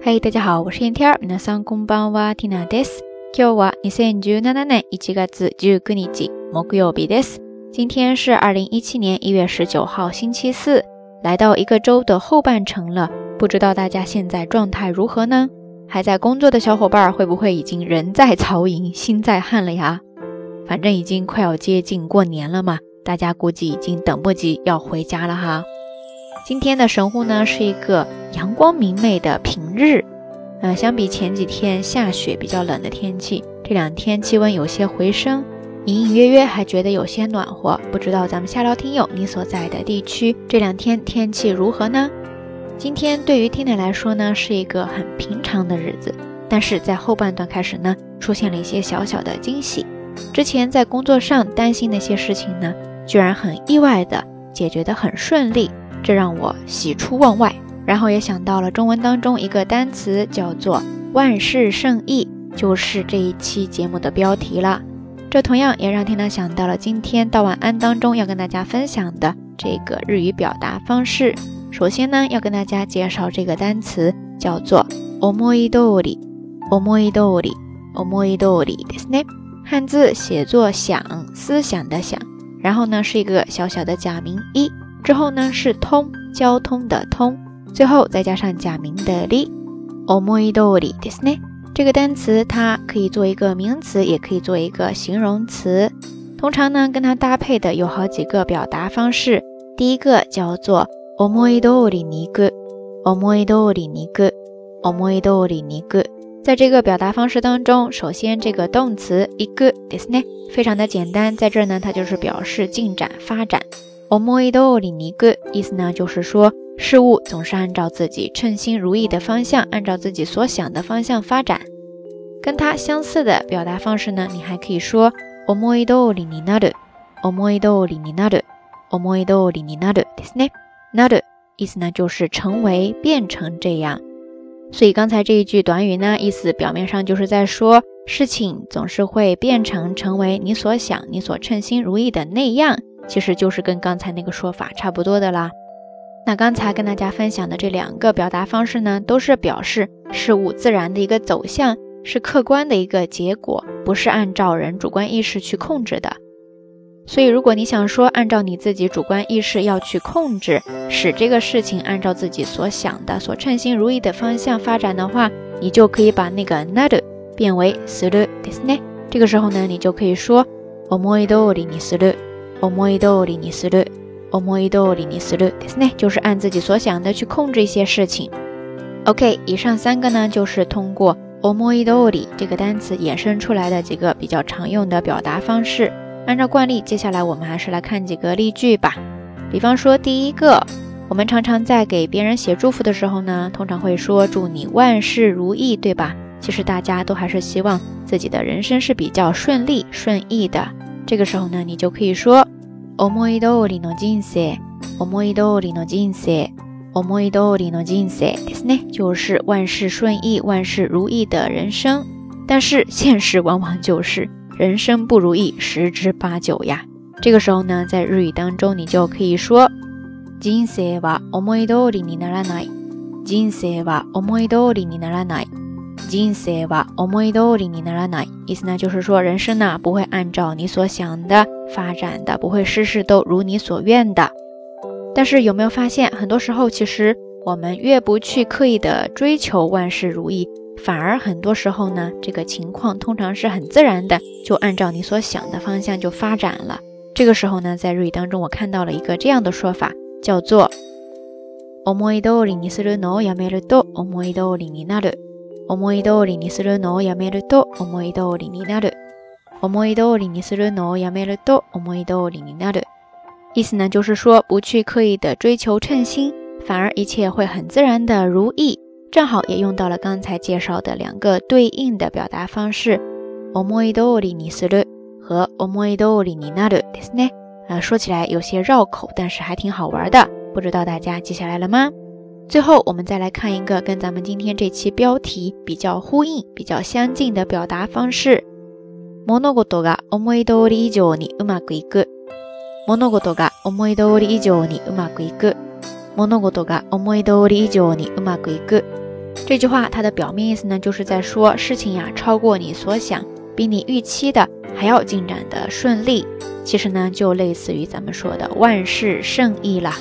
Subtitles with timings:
[0.00, 1.18] 嗨，大家好，我是燕天儿。
[1.20, 3.02] 皆さんこんばんは、ティナです。
[3.36, 7.40] 今日は二千十七年一月十九日、木曜日です。
[7.72, 10.84] 今天是二零一七年一月十九号，星期四，
[11.22, 13.10] 来到一个周的后半程了。
[13.38, 15.48] 不知道大家现在状态如何呢？
[15.88, 20.00] 还在工作的小伙伴会不会已经人在曹营心在汉了呀？
[20.66, 25.62] 反正已经快要接近过年了嘛，大家估计已经等不及要回家了哈。
[26.43, 30.03] 今天的神户呢是一个阳光明媚的平日，
[30.61, 35.43] 呃，相比前几天下雪比较冷的天气，这两天气温有些回升，
[35.85, 37.79] 隐隐约约还觉得有些暖和。
[37.91, 42.09] 不知道咱们下聊听友你所在的地区这两天天气如何呢？
[42.75, 46.13] 今天对于听友来说呢是一个很平常的日子，
[46.49, 49.85] 但是在后半段开始呢出现了一些小小的惊喜。
[50.33, 52.73] 之前在工作上担心那些事情呢，
[53.05, 55.69] 居然很意外的解决得很顺利。
[56.02, 57.54] 这让我喜出望外，
[57.84, 64.82] 然后也想到了中文当中一个单词，叫做“万事胜意”，就是这一期节目的标题了。
[65.28, 71.34] 这同样也让天娜想到了今天到晚安当中要跟大家分享的这个日语表达方式。
[71.72, 74.86] 首先呢，要跟大家介绍这个单词，叫做“
[75.20, 76.18] 思い通り”，
[76.70, 77.52] 思い通り，
[77.94, 79.24] 思い通りですね。
[79.64, 81.02] 汉字写作“想”，
[81.34, 82.18] 思想的“想”，
[82.60, 84.70] 然后呢是一个小小的假名“一”。
[85.02, 87.36] 之后呢是通交通的通，
[87.72, 89.50] 最后再加上假名的り。
[90.06, 91.40] omoidori ですね。
[91.74, 95.90] 这个单词它可以做一个名词，也可以做一个形容词。
[96.38, 99.42] 通常呢跟它搭配的有好几个表达方式。
[99.76, 100.86] 第一个叫做
[101.18, 102.50] omoidori に行く，
[103.04, 104.32] omoidori に行く，
[104.82, 106.04] omoidori に行く。
[106.42, 113.60] 在这个表达方式当中，首先这个动词行くですね，非常的简单，在这儿呢它就是表示进展发展。
[114.10, 121.60] 思い通りに行く，意思呢就是说事物总是按照自己称心如意的方向，按照自己所想的方向发展。
[122.42, 125.12] 跟它相似的表达方式呢，你还可以说
[125.46, 126.72] 思い通りになる，
[127.22, 128.42] 思い通りになる，
[128.90, 130.50] 思い通りになるですね。
[130.94, 131.22] なる
[131.56, 134.00] 意思呢就是成为、变成这样。
[134.70, 142.78] 所以刚才这一句短语呢，意思表面上就是在说事情总是会变成成为你所想、你所称心如意的那样。
[143.06, 145.50] 其实就是跟刚才那个说法差不多的啦。
[146.26, 156.16] 那刚才跟大家分享的这两个表达方式呢，都是表示事物自然的一个走向，是客观的一个结果，不是按照人主观意识去控制的。
[157.06, 167.00] 所以，如果你想说按照你自己主观意识要去控制，使这个事情按照自己所想的、所称心如意的方向发展的话，你就可以把那个 nado
[167.36, 168.80] 变为 suru ですね。
[169.08, 170.44] 这个时候呢，你就可以说
[170.88, 172.16] 思い通りにする。
[172.60, 173.86] 思い通りにする，
[174.30, 178.30] 思い通りにするですね，就是按自己所想的去控制一些事情。
[179.04, 185.92] OK，以上三个呢，就是通过思い通り这个单词衍生出来的几个比较常用的表达方式。
[186.26, 188.96] 按照惯例，接下来我们还是来看几个例句吧。
[189.52, 190.66] 比方说，第一个，
[191.08, 196.16] 我们常常在给别人写祝福的时候呢，通常会说祝你万事如意，对吧？
[196.40, 200.66] 其实大家都还是希望自己的人生是比较顺利顺意的。
[201.06, 202.44] 这个时候呢，你就可以说。
[203.00, 204.58] 思い通りの人生，
[204.98, 206.52] 思い通りの人生，
[206.94, 212.04] 思い通りの人生ですね，就是万事顺意、万事如意的人生。
[212.46, 216.84] 但是现实往往就是人生不如意十之八九呀。
[217.20, 219.70] 这个时候呢，在日语当中，你就可以说：
[220.40, 222.70] 人生は思い通りにならない。
[223.24, 225.48] 人生は思い通りにならない。
[226.10, 228.28] 人生は思い通りにならない。
[228.46, 234.30] 意思呢，就是说人生呢不会按照你所想的发展的，不会事事都如你所愿的。
[235.14, 240.48] 但是有没有发现，很多时候其实我们越不去刻意的追求万事如意，
[240.84, 246.80] 反而很多时候呢，这个情况通常是很自然的，就按照你所想的方向就发展了。
[247.14, 249.92] 这个时候呢，在日语当中，我看到了一个这样的说法，
[250.22, 250.70] 叫做
[251.84, 255.18] 思い通りにするのをやめると思い通りになる。
[255.70, 258.94] 思い通りにするのをやめると思い通りになる。
[259.62, 262.84] 思い通りにするのをやめると思い通りになる。
[263.54, 266.34] 意思呢，就是说不去刻意的追求称心，
[266.66, 268.78] 反而一切会很自然的如意。
[269.10, 273.00] 正好也用到了刚才介绍的两个对应的表达方式：
[273.54, 274.86] 思い通りにする
[275.22, 277.30] 和思い通りになるですね。
[277.68, 280.28] 呃，说起来有些绕口，但是还挺好玩的。
[280.52, 281.90] 不知道大家记下来了吗？
[282.50, 288.44] 最后，我们再来看一个跟咱们今天这期标题比较呼应、比较相近的表达方式。
[289.26, 292.06] 物事が思い通り以上にうまくいく。
[292.86, 295.56] 物事が思い通り以上にうまくいく。
[296.14, 298.84] 物事が思い通り以上にうまくいく。
[299.46, 303.24] 这句话它的表面意思呢，就是在说事情呀超过你所想，
[303.56, 306.24] 比你预期的还要进展的顺利。
[306.64, 309.98] 其实呢，就类似于咱们说的万事胜意啦。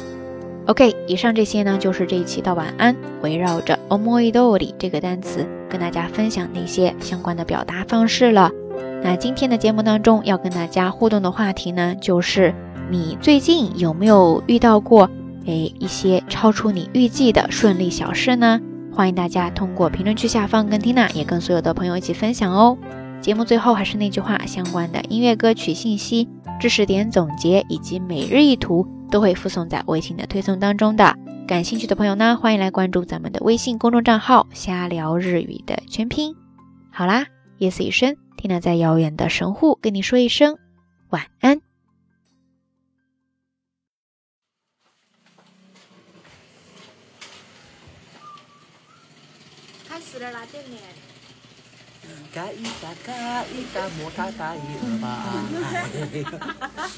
[0.66, 8.50] OK，以上这些呢，就是这一期的晚安，围绕着 omoidori 这个单词跟大家分享那些相关的表达方式了。
[9.02, 12.54] 那今天的节目当中要跟大家互动的话题呢，就是
[12.90, 15.10] 你最近有没有遇到过
[15.46, 18.60] 诶一些超出你预计的顺利小事呢？
[18.92, 22.76] 欢迎大家通过评论区下方跟缇娜也跟所有的朋友一起分享哦。
[23.20, 26.28] 节目最后还是那句话，相关的音乐歌曲信息、
[26.60, 31.16] 知识点总结以及每日一图都会附送在微信的推送当中的。
[31.46, 36.36] 感兴趣的朋友呢，欢迎来关注咱们的微信公众账号“瞎聊日语”的全拼。
[36.92, 37.26] 好啦，
[37.58, 40.56] 夜色已深，听娜在遥远的神户跟你说一声
[41.08, 41.60] 晚安。
[49.88, 50.76] 开始了啦，店里。
[52.32, 53.12] 嘎一嘎嘎
[53.44, 55.04] 一嘎摩塔嘎一二八，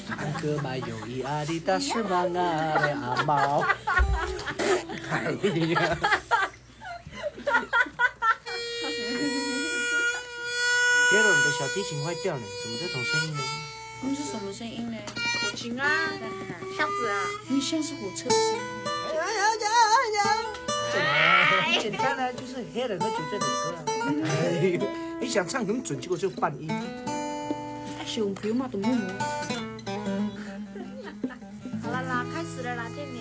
[0.09, 3.65] 三个买有一阿里达是马啊的阿猫。
[5.11, 5.33] 哎
[5.73, 5.99] 呀！
[11.11, 13.41] 杰伦，你的小提琴坏掉了，怎么这种声音呢？
[14.03, 14.97] 那是什么声音呢？
[15.41, 15.87] 口琴啊，
[16.77, 18.61] 箱子啊，你像是火车的声音。
[18.87, 19.21] 哎呀
[19.61, 19.67] 呀
[20.17, 21.42] 呀！
[21.81, 23.83] 简单呢就是黑人喝酒这首歌啊。
[24.25, 24.81] 哎呦，
[25.21, 26.69] 你想唱很准，结果就半音。
[26.71, 28.95] 哎，小朋友嘛都没有。
[31.83, 33.21] 好了啦，开始了啦，这里。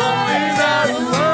[0.00, 1.29] おい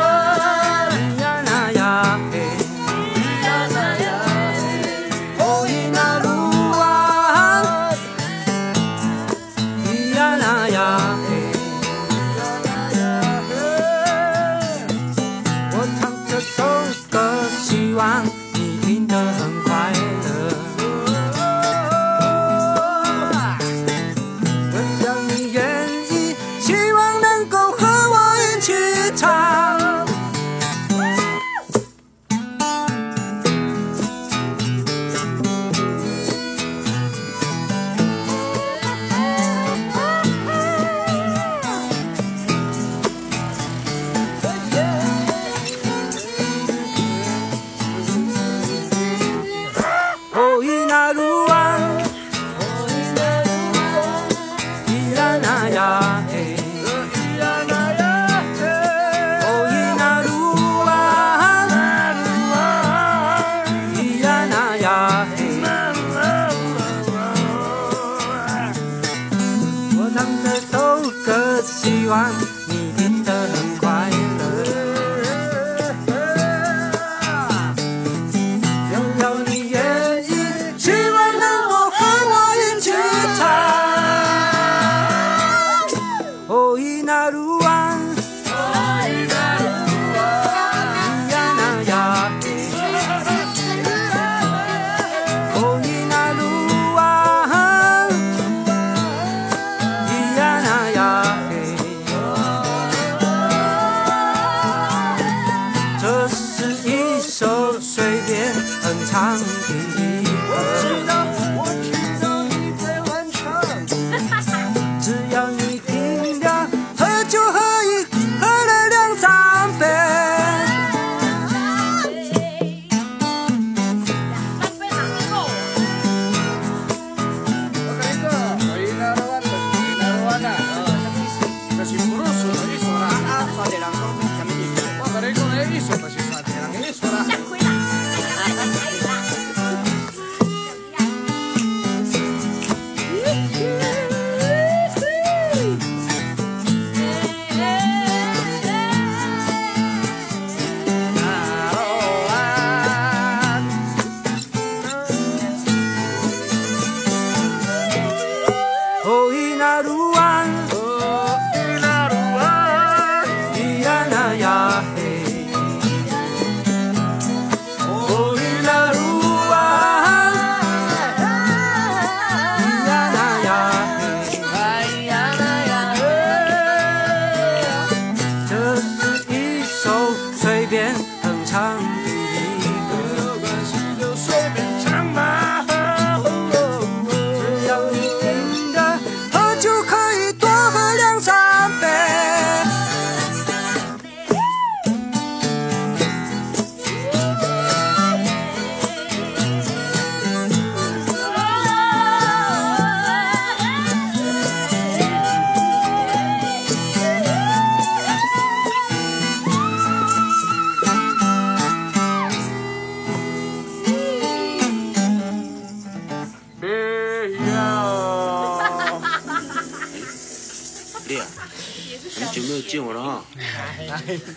[224.27, 224.37] Bye.